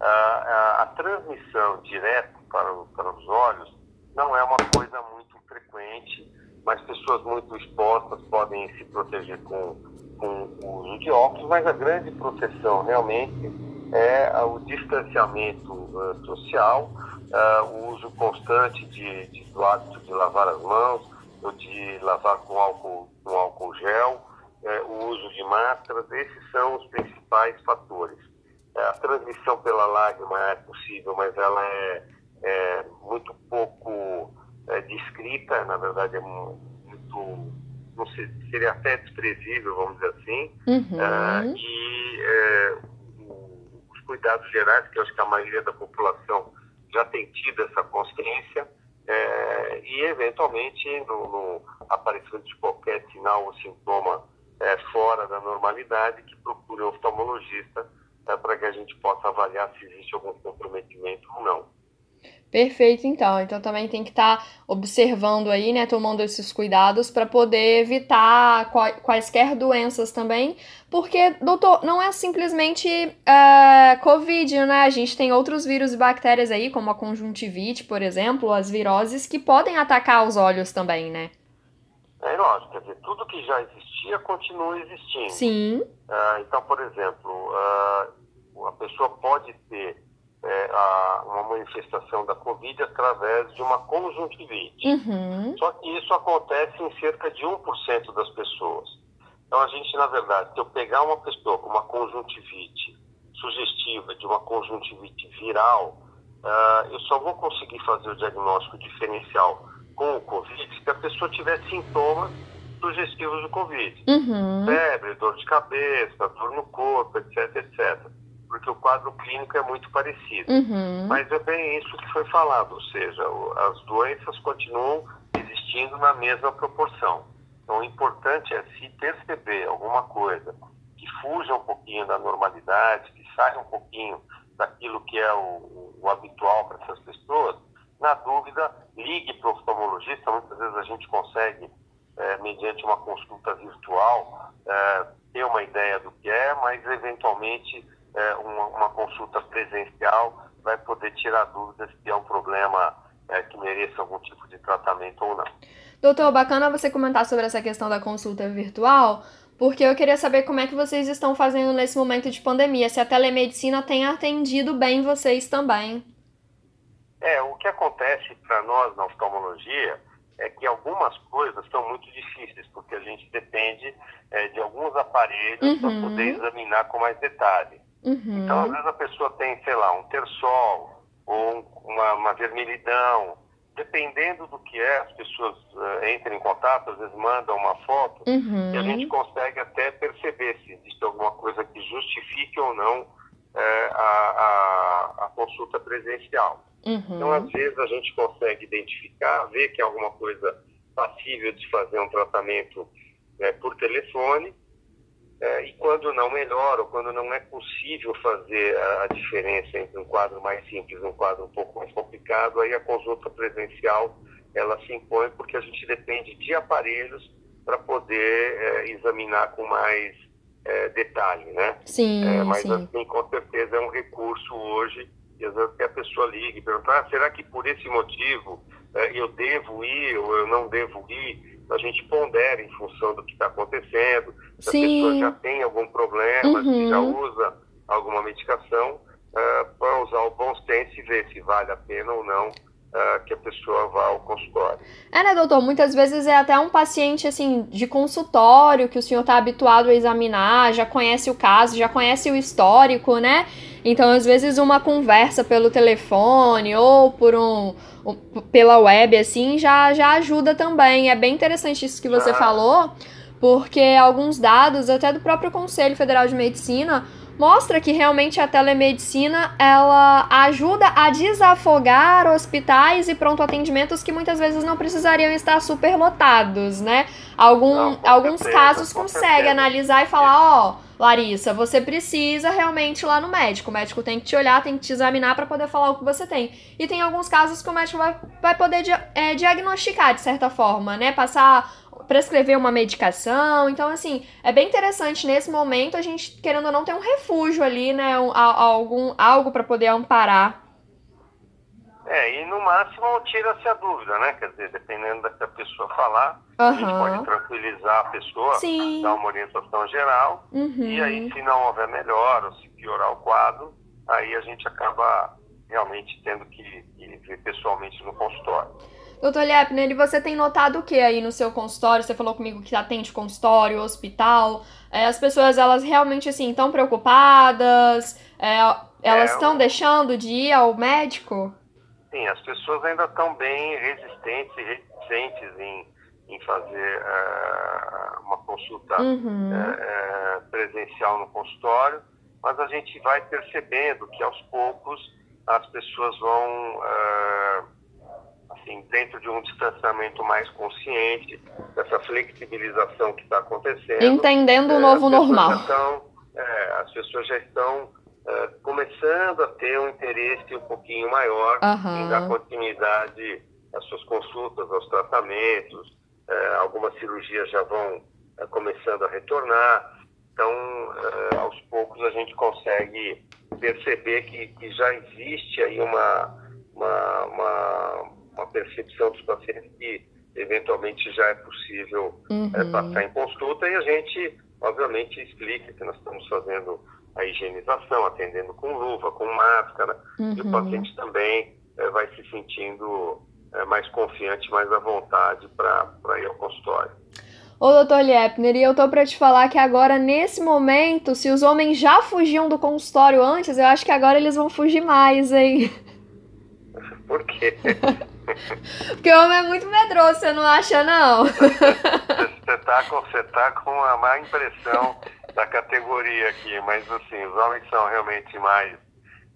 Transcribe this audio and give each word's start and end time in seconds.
A, 0.05 0.09
a, 0.09 0.83
a 0.83 0.87
transmissão 0.89 1.83
direta 1.83 2.39
para, 2.51 2.73
para 2.97 3.11
os 3.11 3.29
olhos 3.29 3.71
não 4.15 4.37
é 4.37 4.45
uma 4.45 4.59
coisa 4.61 5.01
muito 5.15 5.37
frequente, 5.49 6.29
mas 6.65 6.81
pessoas 6.83 7.23
muito 7.25 7.57
expostas 7.57 8.21
podem 8.31 8.69
se 8.77 8.85
proteger 8.87 9.43
com, 9.45 9.77
com 10.19 10.51
o 10.63 10.81
uso 10.83 11.01
de 11.01 11.11
óculos, 11.11 11.49
mas 11.51 11.67
a 11.67 11.73
grande 11.73 12.13
proteção 12.13 12.85
realmente 12.85 13.53
é 13.93 14.29
ah, 14.35 14.47
o 14.47 14.61
distanciamento 14.61 15.91
ah, 16.01 16.15
social, 16.27 16.93
ah, 17.33 17.63
o 17.65 17.91
uso 17.95 18.11
constante 18.13 18.87
de, 18.91 19.29
de- 19.29 19.45
do 19.53 19.65
hábito 19.65 20.01
de 20.03 20.13
lavar 20.13 20.49
as 20.49 20.63
mãos, 20.63 21.03
ou 21.43 21.53
de 21.53 21.99
lavar 22.01 22.39
com 22.41 22.59
álcool, 22.59 23.13
com 23.25 23.31
álcool 23.37 23.75
gel, 23.77 24.23
eh, 24.65 24.83
o 24.83 25.07
uso 25.09 25.31
de 25.35 25.45
máscaras, 25.45 26.11
esses 26.13 26.51
são 26.51 26.77
os 26.77 26.87
principais 26.89 27.61
fatores. 27.65 28.19
Eh, 28.77 28.83
a 28.83 28.93
transmissão 28.95 29.59
pela 29.63 29.87
lágrima 29.87 30.39
é 30.51 30.55
possível, 30.57 31.15
mas 31.17 31.37
ela 31.37 31.65
é, 31.65 32.03
é 32.43 32.85
muito 33.03 33.33
pouco 33.49 34.35
eh, 34.69 34.81
descrita, 34.83 35.65
na 35.65 35.77
verdade 35.77 36.17
é 36.17 36.21
mu- 36.21 36.59
muito, 36.85 37.53
não 37.97 38.07
sei, 38.09 38.29
seria 38.51 38.73
até 38.73 38.97
desprezível, 38.99 39.77
vamos 39.77 39.95
dizer 39.95 40.09
assim, 40.21 40.53
uhum. 40.67 41.01
e 41.57 42.21
eh, 42.21 42.79
o- 43.21 43.83
os 43.93 44.01
cuidados 44.03 44.51
gerais, 44.51 44.89
que 44.89 44.99
eu 44.99 45.03
acho 45.03 45.15
que 45.15 45.21
a 45.21 45.25
maioria 45.27 45.63
da 45.63 45.73
população 45.73 46.53
já 46.93 47.05
tem 47.07 47.27
tido 47.33 47.63
essa 47.63 47.83
consciência, 47.85 48.69
e 49.85 50.01
eventualmente 50.07 50.89
no, 51.01 51.29
no 51.29 51.63
aparecimento 51.91 52.47
de 52.47 52.57
qualquer 52.57 53.05
sinal 53.13 53.45
ou 53.45 53.55
sintoma 53.55 54.25
fora 54.93 55.27
da 55.29 55.41
normalidade, 55.41 56.23
que 56.23 56.35
procure 56.37 56.83
um 56.83 56.89
oftalmologista 56.89 57.87
para 58.25 58.57
que 58.57 58.65
a 58.65 58.73
gente 58.73 58.95
possa 58.97 59.29
avaliar 59.29 59.73
se 59.79 59.85
existe 59.85 60.15
algum 60.15 60.33
comprometimento 60.35 61.29
ou 61.37 61.45
não. 61.45 61.75
Perfeito, 62.51 63.05
então. 63.05 63.41
Então 63.41 63.61
também 63.61 63.89
tem 63.89 64.05
que 64.05 64.11
estar 64.11 64.47
observando 64.69 65.51
aí, 65.51 65.73
né, 65.73 65.87
tomando 65.87 66.23
esses 66.23 66.53
cuidados 66.53 67.11
para 67.11 67.27
poder 67.27 67.81
evitar 67.81 68.71
qua- 68.71 68.93
quaisquer 68.93 69.57
doenças 69.57 70.13
também, 70.13 70.57
porque, 70.89 71.31
doutor, 71.43 71.85
não 71.85 72.01
é 72.01 72.13
simplesmente 72.13 72.89
é, 73.27 73.97
Covid, 74.03 74.67
né? 74.67 74.83
A 74.83 74.91
gente 74.91 75.17
tem 75.17 75.33
outros 75.33 75.65
vírus 75.65 75.93
e 75.93 75.97
bactérias 75.97 76.53
aí, 76.53 76.71
como 76.71 76.91
a 76.91 76.95
conjuntivite, 76.95 77.83
por 77.83 78.01
exemplo, 78.03 78.53
as 78.53 78.71
viroses, 78.71 79.27
que 79.27 79.39
podem 79.41 79.77
atacar 79.77 80.25
os 80.25 80.37
olhos 80.37 80.71
também, 80.71 81.11
né? 81.11 81.31
É 82.23 82.37
lógico, 82.37 82.71
quer 82.73 82.81
dizer, 82.83 82.97
tudo 83.03 83.27
que 83.27 83.43
já 83.45 83.61
existia 84.05 84.19
continua 84.21 84.79
existindo. 84.81 85.31
Sim. 85.31 85.83
Ah, 86.09 86.39
então, 86.41 86.61
por 86.63 86.81
exemplo, 86.81 87.51
ah, 87.55 88.09
a 88.69 88.73
pessoa 88.73 89.09
pode 89.11 89.53
ter 89.69 90.03
eh, 90.47 90.71
a- 90.75 91.23
uma 91.27 91.43
manifestação 91.45 92.27
da 92.27 92.35
Covid 92.35 92.83
através 92.83 93.51
de 93.55 93.63
uma 93.63 93.79
conjuntivite. 93.79 94.87
Uhum. 94.87 95.57
Só 95.57 95.73
que 95.73 95.89
isso 95.99 96.13
acontece 96.13 96.83
em 96.83 97.01
cerca 97.01 97.31
de 97.31 97.47
1% 97.47 98.13
das 98.13 98.29
pessoas. 98.31 98.87
Então, 99.47 99.59
a 99.59 99.67
gente, 99.69 99.97
na 99.97 100.07
verdade, 100.07 100.53
se 100.53 100.61
eu 100.61 100.67
pegar 100.67 101.03
uma 101.03 101.17
pessoa 101.19 101.57
com 101.59 101.71
uma 101.71 101.81
conjuntivite 101.85 102.95
sugestiva 103.41 104.15
de 104.17 104.27
uma 104.27 104.39
conjuntivite 104.41 105.29
viral, 105.29 105.97
ah, 106.45 106.87
eu 106.91 107.01
só 107.01 107.19
vou 107.21 107.33
conseguir 107.37 107.79
fazer 107.87 108.11
o 108.11 108.17
diagnóstico 108.17 108.77
diferencial 108.79 109.67
com 109.97 110.17
o 110.17 110.21
Covid 110.21 110.83
se 110.85 110.91
a 110.91 110.95
pessoa 110.95 111.31
tiver 111.31 111.59
sintomas 111.71 112.31
sugestivos 112.85 113.41
do 113.43 113.49
Covid 113.49 114.05
Uhum. 114.09 114.65
febre, 114.67 115.15
dor 115.15 115.35
de 115.37 115.45
cabeça, 115.47 116.29
dor 116.29 116.51
no 116.53 116.63
corpo, 116.65 117.19
etc, 117.19 117.57
etc. 117.57 117.99
Porque 118.49 118.69
o 118.71 118.75
quadro 118.77 119.11
clínico 119.13 119.57
é 119.57 119.63
muito 119.63 119.91
parecido. 119.91 120.53
Uhum. 120.53 121.07
Mas 121.09 121.31
é 121.33 121.39
bem 121.41 121.79
isso 121.79 121.97
que 121.97 122.13
foi 122.13 122.25
falado, 122.27 122.73
ou 122.75 122.81
seja, 122.83 123.23
as 123.69 123.81
doenças 123.83 124.39
continuam 124.41 125.05
existindo 125.39 125.97
na 125.99 126.15
mesma 126.15 126.53
proporção. 126.53 127.25
Então, 127.63 127.79
o 127.79 127.85
importante 127.85 128.55
é 128.55 128.63
se 128.79 128.89
perceber 128.91 129.67
alguma 129.67 130.03
coisa 130.05 130.55
que 130.99 131.07
fuja 131.23 131.55
um 131.55 131.61
pouquinho 131.61 132.07
da 132.07 132.19
normalidade, 132.19 133.11
que 133.13 133.25
saia 133.35 133.59
um 133.59 133.65
pouquinho 133.65 134.21
daquilo 134.57 135.01
que 135.07 135.19
é 135.19 135.33
o, 135.33 135.97
o- 136.03 136.09
habitual 136.11 136.69
para 136.69 136.85
essas 136.85 136.99
pessoas, 137.01 137.57
na 138.01 138.13
dúvida, 138.15 138.71
ligue 138.97 139.33
para 139.35 139.49
o 139.51 139.53
oftalmologista. 139.55 140.31
Muitas 140.31 140.59
vezes 140.59 140.77
a 140.77 140.83
gente 140.83 141.09
consegue, 141.09 141.69
mediante 142.45 142.85
uma 142.85 142.99
consulta 142.99 143.55
virtual, 143.55 144.53
eh, 144.67 145.07
ter 145.33 145.45
uma 145.45 145.63
ideia 145.63 145.99
do 145.99 146.13
que 146.13 146.29
é, 146.29 146.55
mas 146.57 146.85
eventualmente 146.87 147.85
eh, 148.15 148.35
uma, 148.37 148.67
uma 148.67 148.89
consulta 148.91 149.41
presencial 149.41 150.45
vai 150.63 150.77
poder 150.79 151.11
tirar 151.15 151.47
dúvidas 151.47 151.91
se 151.91 152.11
é 152.11 152.15
um 152.15 152.23
problema 152.23 152.95
eh, 153.31 153.43
que 153.45 153.57
mereça 153.59 154.03
algum 154.03 154.19
tipo 154.21 154.47
de 154.49 154.59
tratamento 154.59 155.25
ou 155.25 155.37
não. 155.37 155.45
Doutor, 156.01 156.31
bacana 156.31 156.71
você 156.71 156.91
comentar 156.91 157.25
sobre 157.25 157.47
essa 157.47 157.63
questão 157.63 157.89
da 157.89 157.99
consulta 157.99 158.47
virtual, 158.49 159.23
porque 159.59 159.83
eu 159.83 159.97
queria 159.97 160.19
saber 160.19 160.43
como 160.43 160.61
é 160.61 160.67
que 160.67 160.75
vocês 160.75 161.09
estão 161.09 161.35
fazendo 161.35 161.73
nesse 161.73 161.97
momento 161.97 162.31
de 162.31 162.43
pandemia, 162.43 162.91
se 162.91 163.01
a 163.01 163.07
telemedicina 163.07 163.83
tem 163.83 164.05
atendido 164.07 164.75
bem 164.75 165.03
vocês 165.03 165.49
também. 165.49 166.05
É, 167.23 167.41
o 167.41 167.55
que 167.55 167.67
acontece 167.67 168.35
para 168.47 168.63
nós 168.65 168.95
na 168.97 169.07
oftalmologia 169.07 169.99
é 170.39 170.49
que 170.51 170.67
algumas 170.67 171.17
coisas 171.31 171.65
são 171.71 171.89
muito 171.89 172.11
difíceis, 172.13 172.67
porque 172.75 172.95
a 172.95 173.01
gente 173.01 173.29
depende 173.31 173.95
eh, 174.31 174.49
de 174.49 174.61
alguns 174.61 174.95
aparelhos 174.97 175.79
para 175.81 175.91
Uhum. 175.91 176.01
poder 176.01 176.35
examinar 176.37 176.85
com 176.89 176.99
mais 176.99 177.19
detalhe. 177.21 177.81
Então, 178.05 178.59
às 178.59 178.67
Uhum. 178.67 178.73
vezes 178.73 178.87
a 178.87 178.93
pessoa 178.95 179.31
tem, 179.33 179.63
sei 179.65 179.75
lá, 179.75 179.93
um 179.93 180.03
terçol 180.05 181.05
ou 181.27 181.57
um- 181.59 181.93
uma, 181.93 182.15
uma 182.15 182.33
vermelhidão. 182.35 183.39
Dependendo 183.77 184.47
do 184.47 184.59
que 184.61 184.81
é, 184.81 184.99
as 184.99 185.13
pessoas 185.15 185.57
eh, 186.03 186.15
entram 186.15 186.35
em 186.37 186.41
contato, 186.41 186.91
às 186.91 186.99
vezes 186.99 187.15
mandam 187.17 187.57
uma 187.57 187.75
foto 187.85 188.23
e 188.27 188.77
a 188.77 188.83
gente 188.83 189.03
Uhum. 189.05 189.09
consegue 189.09 189.59
até 189.61 189.91
perceber 189.93 190.57
se 190.65 190.73
existe 190.75 191.05
alguma 191.05 191.33
coisa 191.33 191.65
que 191.65 191.81
justifique 191.81 192.59
ou 192.61 192.73
não 192.75 193.07
eh, 193.57 193.91
a, 193.95 194.01
a, 195.19 195.25
a 195.27 195.29
consulta 195.35 195.81
presencial. 195.81 196.65
Então, 196.87 197.29
Uhum. 197.29 197.33
às 197.33 197.51
vezes, 197.51 197.79
a 197.79 197.87
gente 197.87 198.15
consegue 198.15 198.65
identificar, 198.65 199.45
ver 199.47 199.69
que 199.69 199.81
é 199.81 199.85
alguma 199.85 200.11
coisa 200.13 200.63
passível 200.95 201.53
de 201.53 201.69
fazer 201.71 201.99
um 201.99 202.09
tratamento 202.09 202.89
eh, 203.41 203.53
por 203.53 203.77
telefone, 203.77 204.55
é, 205.41 205.67
e 205.67 205.73
quando 205.75 206.13
não 206.15 206.31
melhora, 206.31 206.83
ou 206.83 206.89
quando 206.89 207.13
não 207.13 207.33
é 207.35 207.41
possível 207.41 208.15
fazer 208.23 208.77
a, 208.77 209.03
a, 209.03 209.07
diferença 209.09 209.79
entre 209.79 209.99
um 209.99 210.05
quadro 210.05 210.41
mais 210.41 210.67
simples 210.71 211.03
e 211.03 211.05
um 211.05 211.13
quadro 211.13 211.45
um 211.45 211.51
pouco 211.51 211.79
mais 211.79 211.93
complicado, 211.93 212.61
aí 212.61 212.73
a 212.73 212.81
consulta 212.81 213.29
presencial 213.29 214.17
ela 214.55 214.81
se 214.87 214.95
impõe 214.95 215.31
porque 215.31 215.57
a 215.57 215.61
gente 215.61 215.85
depende 215.87 216.35
de 216.37 216.55
aparelhos 216.55 217.31
para 217.65 217.77
poder 217.77 218.17
é, 218.17 218.91
examinar 218.91 219.55
com 219.57 219.67
mais 219.67 220.17
é, 220.65 220.89
detalhe, 220.91 221.51
né? 221.53 221.79
Sim, 221.85 222.25
é, 222.25 222.45
mas 222.45 222.63
sim. 222.63 222.73
assim, 222.73 223.05
com 223.05 223.29
certeza 223.29 223.77
é 223.77 223.81
um 223.81 223.91
recurso 223.91 224.55
hoje 224.55 225.11
e 225.39 225.45
às 225.45 225.55
vezes 225.55 225.81
a 225.81 225.89
pessoa 225.89 226.27
liga 226.29 226.59
e 226.59 226.63
pergunta, 226.63 226.93
ah, 226.93 227.07
será 227.11 227.31
que 227.31 227.43
por 227.43 227.67
esse 227.67 227.89
motivo 227.89 228.63
é, 228.95 229.19
eu 229.19 229.29
devo 229.29 229.85
ir 229.85 230.19
ou 230.19 230.37
eu 230.37 230.47
não 230.47 230.69
devo 230.69 231.05
ir? 231.11 231.55
A 231.71 231.79
gente 231.79 232.05
pondera 232.05 232.61
em 232.61 232.71
função 232.73 233.15
do 233.15 233.25
que 233.25 233.33
está 233.33 233.47
acontecendo, 233.47 234.35
se 234.61 234.71
sim. 234.71 234.85
a 234.85 234.89
pessoa 234.89 235.19
já 235.19 235.33
tem 235.41 235.63
algum 235.63 235.87
problema, 235.89 236.61
uhum. 236.61 236.65
se 236.65 236.89
já 236.89 237.01
usa 237.01 237.55
alguma 237.89 238.23
medicação, 238.23 239.01
uh, 239.35 239.79
para 239.79 240.03
usar 240.05 240.21
o 240.21 240.31
bom 240.31 240.55
senso 240.67 240.99
e 240.99 241.03
ver 241.03 241.27
se 241.33 241.41
vale 241.41 241.71
a 241.73 241.77
pena 241.77 242.13
ou 242.13 242.25
não 242.25 242.49
uh, 242.49 243.25
que 243.27 243.35
a 243.35 243.37
pessoa 243.37 243.89
vá 243.89 244.07
ao 244.07 244.21
consultório. 244.21 244.79
É, 245.11 245.23
né, 245.23 245.35
doutor? 245.35 245.61
Muitas 245.61 245.95
vezes 245.95 246.27
é 246.27 246.37
até 246.37 246.59
um 246.59 246.71
paciente, 246.71 247.27
assim, 247.27 247.63
de 247.63 247.87
consultório 247.87 248.89
que 248.89 248.99
o 248.99 249.03
senhor 249.03 249.21
está 249.21 249.37
habituado 249.37 249.89
a 249.89 249.95
examinar, 249.95 250.73
já 250.73 250.87
conhece 250.87 251.31
o 251.31 251.35
caso, 251.35 251.77
já 251.77 251.89
conhece 251.89 252.31
o 252.31 252.37
histórico, 252.37 253.19
né? 253.19 253.47
Então, 253.85 254.11
às 254.11 254.25
vezes, 254.25 254.57
uma 254.57 254.81
conversa 254.81 255.45
pelo 255.45 255.71
telefone 255.71 256.75
ou 256.75 257.13
por 257.13 257.35
um, 257.35 257.75
pela 258.51 258.79
web, 258.79 259.17
assim, 259.17 259.59
já, 259.59 259.93
já 259.93 260.13
ajuda 260.13 260.55
também. 260.55 261.11
É 261.11 261.15
bem 261.15 261.35
interessante 261.35 261.85
isso 261.85 262.01
que 262.01 262.09
você 262.09 262.31
ah. 262.31 262.35
falou, 262.35 262.93
porque 263.39 263.97
alguns 264.01 264.39
dados, 264.39 264.89
até 264.89 265.13
do 265.13 265.21
próprio 265.21 265.51
Conselho 265.51 265.95
Federal 265.95 266.27
de 266.27 266.35
Medicina, 266.35 267.05
mostra 267.39 267.81
que 267.81 267.93
realmente 267.93 268.41
a 268.41 268.47
telemedicina 268.47 269.55
ela 269.59 270.27
ajuda 270.31 270.87
a 270.95 271.11
desafogar 271.11 272.27
hospitais 272.27 273.09
e 273.09 273.15
pronto 273.15 273.43
atendimentos 273.43 274.03
que 274.03 274.13
muitas 274.13 274.39
vezes 274.39 274.63
não 274.65 274.77
precisariam 274.77 275.33
estar 275.33 275.61
superlotados, 275.61 276.81
né? 276.81 277.07
Algum, 277.37 277.75
não, 277.75 277.99
alguns 278.05 278.41
certeza, 278.41 278.59
casos 278.59 278.93
consegue 278.93 279.21
certeza. 279.21 279.51
analisar 279.51 280.05
e 280.05 280.07
falar, 280.07 280.39
ó, 280.41 280.84
Larissa, 280.99 281.53
você 281.53 281.81
precisa 281.81 282.51
realmente 282.51 283.03
ir 283.03 283.07
lá 283.07 283.21
no 283.21 283.29
médico. 283.29 283.71
O 283.71 283.75
médico 283.75 284.03
tem 284.03 284.21
que 284.21 284.27
te 284.27 284.37
olhar, 284.37 284.63
tem 284.63 284.79
que 284.79 284.87
te 284.87 284.93
examinar 284.93 285.35
para 285.35 285.47
poder 285.47 285.69
falar 285.69 285.91
o 285.91 285.99
que 285.99 286.05
você 286.05 286.27
tem. 286.27 286.53
E 286.79 286.87
tem 286.87 287.01
alguns 287.01 287.29
casos 287.29 287.61
que 287.61 287.69
o 287.69 287.73
médico 287.73 287.99
vai, 287.99 288.17
vai 288.41 288.55
poder 288.57 288.85
é, 289.15 289.35
diagnosticar 289.35 290.15
de 290.15 290.21
certa 290.21 290.49
forma, 290.49 290.97
né? 290.97 291.13
Passar 291.13 291.85
prescrever 292.07 292.57
uma 292.57 292.71
medicação. 292.71 293.69
Então, 293.69 293.89
assim, 293.89 294.25
é 294.43 294.53
bem 294.53 294.69
interessante 294.69 295.27
nesse 295.27 295.51
momento 295.51 295.97
a 295.97 296.03
gente, 296.03 296.33
querendo 296.43 296.67
ou 296.67 296.73
não, 296.73 296.85
ter 296.85 296.95
um 296.95 297.01
refúgio 297.01 297.63
ali, 297.63 297.93
né? 297.93 298.19
Um, 298.19 298.31
algum, 298.35 299.15
algo 299.17 299.51
para 299.51 299.65
poder 299.65 299.87
amparar. 299.87 300.64
É, 302.07 302.43
e 302.43 302.47
no 302.47 302.61
máximo 302.61 303.21
tira-se 303.25 303.67
a 303.67 303.75
dúvida, 303.75 304.19
né? 304.19 304.35
Quer 304.35 304.51
dizer, 304.51 304.71
dependendo 304.71 305.23
da 305.23 305.31
que 305.31 305.45
a 305.45 305.49
pessoa 305.49 305.89
falar, 305.89 306.41
uhum. 306.61 306.67
a 306.67 306.73
gente 306.73 306.93
pode 306.93 307.25
tranquilizar 307.25 308.01
a 308.01 308.11
pessoa, 308.11 308.55
Sim. 308.57 309.03
dar 309.03 309.15
uma 309.15 309.27
orientação 309.27 309.89
geral, 309.89 310.45
uhum. 310.53 310.85
e 310.85 311.03
aí 311.03 311.33
se 311.33 311.43
não 311.43 311.67
houver 311.67 311.89
melhor 311.89 312.45
ou 312.45 312.53
se 312.55 312.69
piorar 312.71 313.13
o 313.13 313.17
quadro, 313.17 313.75
aí 314.09 314.35
a 314.35 314.41
gente 314.43 314.67
acaba 314.69 315.35
realmente 315.69 316.21
tendo 316.23 316.45
que, 316.47 316.63
que 316.97 317.17
ver 317.27 317.39
pessoalmente 317.43 318.03
no 318.05 318.13
consultório. 318.13 318.71
Doutor 319.23 319.45
Liepner, 319.45 319.91
e 319.91 319.95
você 319.95 320.21
tem 320.21 320.37
notado 320.37 320.81
o 320.81 320.83
que 320.83 321.01
aí 321.01 321.23
no 321.23 321.33
seu 321.33 321.51
consultório? 321.51 322.05
Você 322.05 322.15
falou 322.15 322.35
comigo 322.35 322.61
que 322.61 322.77
atende 322.77 323.11
consultório, 323.11 323.81
hospital. 323.81 324.63
É, 324.91 325.07
as 325.07 325.19
pessoas, 325.19 325.57
elas 325.57 325.83
realmente, 325.83 326.29
assim, 326.29 326.51
estão 326.51 326.71
preocupadas? 326.71 328.21
É, 328.39 328.59
elas 329.03 329.33
estão 329.33 329.53
é, 329.53 329.55
eu... 329.55 329.59
deixando 329.59 330.19
de 330.19 330.29
ir 330.29 330.53
ao 330.53 330.75
médico? 330.75 331.55
Sim, 332.15 332.29
as 332.29 332.41
pessoas 332.43 332.85
ainda 332.85 333.07
estão 333.07 333.35
bem 333.35 333.77
resistentes 333.77 334.57
e 334.57 334.63
reticentes 334.63 335.59
em, 335.59 335.89
em 336.29 336.41
fazer 336.43 337.03
uh, 337.03 338.21
uma 338.21 338.39
consulta 338.39 339.03
uhum. 339.03 339.51
uh, 339.51 340.49
presencial 340.49 341.19
no 341.19 341.27
consultório, 341.31 342.01
mas 342.41 342.57
a 342.61 342.69
gente 342.69 343.01
vai 343.01 343.21
percebendo 343.27 344.07
que 344.07 344.23
aos 344.23 344.41
poucos 344.43 345.01
as 345.49 345.67
pessoas 345.67 346.17
vão... 346.21 346.77
Uh, 346.77 347.75
assim, 348.51 348.83
dentro 348.93 349.21
de 349.21 349.29
um 349.29 349.43
distanciamento 349.43 350.23
mais 350.23 350.49
consciente, 350.51 351.43
dessa 351.75 351.99
flexibilização 351.99 353.13
que 353.15 353.25
está 353.25 353.39
acontecendo. 353.39 354.05
Entendendo 354.05 354.75
o 354.75 354.79
novo 354.79 355.11
normal. 355.11 355.55
Estão, 355.57 356.05
é, 356.37 356.73
as 356.81 356.93
pessoas 356.93 357.27
já 357.27 357.39
estão 357.39 357.89
é, 358.27 358.47
começando 358.63 359.43
a 359.43 359.49
ter 359.49 359.79
um 359.79 359.89
interesse 359.89 360.55
um 360.55 360.61
pouquinho 360.61 361.11
maior 361.11 361.59
uhum. 361.63 362.01
em 362.01 362.09
dar 362.09 362.29
continuidade 362.29 363.43
às 363.75 363.85
suas 363.87 364.03
consultas, 364.05 364.71
aos 364.71 364.89
tratamentos. 364.89 365.97
É, 366.29 366.55
algumas 366.57 366.95
cirurgias 366.99 367.51
já 367.51 367.63
vão 367.65 368.03
é, 368.39 368.47
começando 368.47 369.05
a 369.05 369.09
retornar. 369.09 369.95
Então, 370.33 370.51
aos 371.39 371.61
poucos, 371.71 372.03
a 372.03 372.11
gente 372.11 372.35
consegue 372.35 373.25
perceber 373.61 374.23
que, 374.23 374.49
que 374.49 374.69
já 374.73 374.95
existe 374.95 375.63
aí 375.63 375.81
uma, 375.81 376.35
uma, 376.75 377.25
uma 377.27 378.15
uma 378.37 378.47
percepção 378.49 379.11
dos 379.13 379.23
pacientes 379.23 379.71
que 379.79 380.05
eventualmente 380.37 381.11
já 381.13 381.27
é 381.27 381.35
possível 381.35 382.21
uhum. 382.31 382.51
é, 382.55 382.65
passar 382.71 383.05
em 383.05 383.13
consulta 383.13 383.69
e 383.69 383.75
a 383.75 383.81
gente, 383.81 384.39
obviamente, 384.61 385.21
explica 385.21 385.73
que 385.73 385.85
nós 385.85 385.97
estamos 385.97 386.27
fazendo 386.29 386.81
a 387.17 387.25
higienização, 387.25 388.07
atendendo 388.07 388.53
com 388.55 388.77
luva, 388.77 389.11
com 389.13 389.27
máscara, 389.27 389.97
uhum. 390.19 390.35
e 390.37 390.41
o 390.41 390.51
paciente 390.51 390.95
também 390.97 391.55
é, 391.79 391.91
vai 391.91 392.07
se 392.15 392.29
sentindo 392.31 393.23
é, 393.53 393.65
mais 393.65 393.87
confiante, 393.89 394.51
mais 394.51 394.71
à 394.73 394.79
vontade 394.79 395.49
para 395.57 396.21
ir 396.21 396.27
ao 396.27 396.35
consultório. 396.35 396.91
Ô, 397.61 397.71
doutor 397.71 398.03
Liepner, 398.03 398.57
e 398.57 398.63
eu 398.63 398.75
tô 398.75 398.89
para 398.89 399.07
te 399.07 399.17
falar 399.17 399.49
que 399.49 399.59
agora, 399.59 399.97
nesse 399.97 400.43
momento, 400.43 401.15
se 401.15 401.31
os 401.31 401.43
homens 401.43 401.79
já 401.79 402.03
fugiam 402.03 402.49
do 402.49 402.59
consultório 402.59 403.23
antes, 403.23 403.57
eu 403.57 403.67
acho 403.67 403.85
que 403.85 403.93
agora 403.93 404.19
eles 404.19 404.35
vão 404.35 404.51
fugir 404.51 404.83
mais, 404.83 405.33
hein? 405.33 405.73
Por 407.07 407.25
quê? 407.25 407.57
Porque 408.89 409.13
o 409.13 409.19
homem 409.19 409.39
é 409.39 409.43
muito 409.43 409.67
medroso, 409.67 410.19
você 410.19 410.33
não 410.33 410.43
acha, 410.43 410.83
não? 410.83 411.27
Você 411.27 412.59
tá 412.65 412.83
com, 412.85 413.01
você 413.03 413.23
tá 413.23 413.53
com 413.53 413.85
a 413.85 413.97
má 413.99 414.19
impressão 414.19 414.97
da 415.35 415.47
categoria 415.47 416.31
aqui, 416.31 416.61
mas 416.63 416.91
assim, 416.91 417.25
os 417.25 417.37
homens 417.37 417.69
são 417.69 417.87
realmente 417.89 418.39
mais 418.39 418.77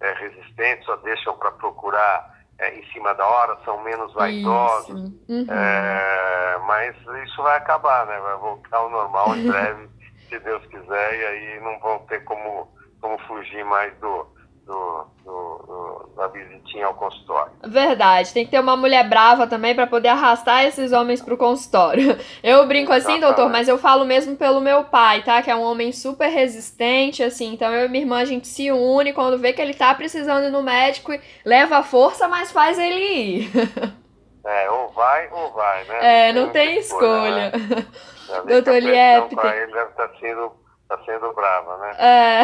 é, 0.01 0.13
resistentes, 0.13 0.85
só 0.85 0.95
deixam 0.97 1.37
para 1.37 1.51
procurar 1.51 2.39
é, 2.59 2.77
em 2.77 2.85
cima 2.91 3.13
da 3.15 3.25
hora, 3.25 3.57
são 3.65 3.81
menos 3.83 4.13
vaidosos. 4.13 4.89
Uhum. 5.27 5.45
É, 5.49 6.57
mas 6.65 6.95
isso 7.25 7.41
vai 7.43 7.57
acabar, 7.57 8.05
né? 8.05 8.19
Vai 8.19 8.37
voltar 8.37 8.77
ao 8.77 8.89
normal 8.89 9.35
em 9.35 9.47
breve, 9.49 9.89
se 10.27 10.39
Deus 10.39 10.65
quiser, 10.67 11.19
e 11.19 11.25
aí 11.25 11.59
não 11.61 11.79
vão 11.79 11.99
ter 12.07 12.23
como, 12.23 12.71
como 13.01 13.17
fugir 13.27 13.63
mais 13.65 13.93
do, 13.99 14.27
do, 14.65 15.03
do, 15.05 15.08
da 16.19 16.27
visitinha 16.27 16.85
ao 16.85 16.93
consultório. 16.93 17.53
Verdade, 17.63 18.33
tem 18.33 18.43
que 18.43 18.51
ter 18.51 18.59
uma 18.59 18.75
mulher 18.75 19.07
brava 19.07 19.47
também 19.47 19.73
para 19.73 19.87
poder 19.87 20.09
arrastar 20.09 20.65
esses 20.65 20.91
homens 20.91 21.21
pro 21.21 21.37
consultório. 21.37 22.17
Eu 22.43 22.67
brinco 22.67 22.91
assim, 22.91 23.13
Exatamente. 23.13 23.21
doutor, 23.21 23.49
mas 23.49 23.67
eu 23.67 23.77
falo 23.77 24.03
mesmo 24.05 24.35
pelo 24.35 24.59
meu 24.59 24.83
pai, 24.83 25.23
tá? 25.23 25.41
Que 25.41 25.49
é 25.49 25.55
um 25.55 25.63
homem 25.63 25.91
super 25.91 26.27
resistente, 26.27 27.23
assim. 27.23 27.53
Então 27.53 27.73
eu 27.73 27.85
e 27.85 27.89
minha 27.89 28.03
irmã 28.03 28.19
a 28.19 28.25
gente 28.25 28.47
se 28.47 28.71
une 28.71 29.13
quando 29.13 29.37
vê 29.37 29.53
que 29.53 29.61
ele 29.61 29.73
tá 29.73 29.93
precisando 29.93 30.45
ir 30.45 30.51
no 30.51 30.61
médico, 30.61 31.13
leva 31.45 31.77
a 31.77 31.83
força, 31.83 32.27
mas 32.27 32.51
faz 32.51 32.77
ele 32.77 32.99
ir. 32.99 33.51
É, 34.41 34.71
ou 34.71 34.87
vai 34.93 35.29
ou 35.31 35.51
vai, 35.51 35.83
né? 35.83 36.29
É, 36.29 36.33
não, 36.33 36.45
não 36.45 36.49
tem, 36.49 36.67
tem 36.67 36.79
escolha. 36.79 37.51
escolha. 37.53 37.85
Né? 38.31 38.43
Doutor 38.47 38.79
Liep. 38.79 39.31
Ele 39.33 39.73
deve 39.73 39.89
estar 39.91 40.07
tá 40.07 40.13
sendo 40.19 40.51
Tá 40.89 40.97
sendo 41.05 41.31
brava, 41.33 41.77
né? 41.77 41.95
É. 41.99 42.41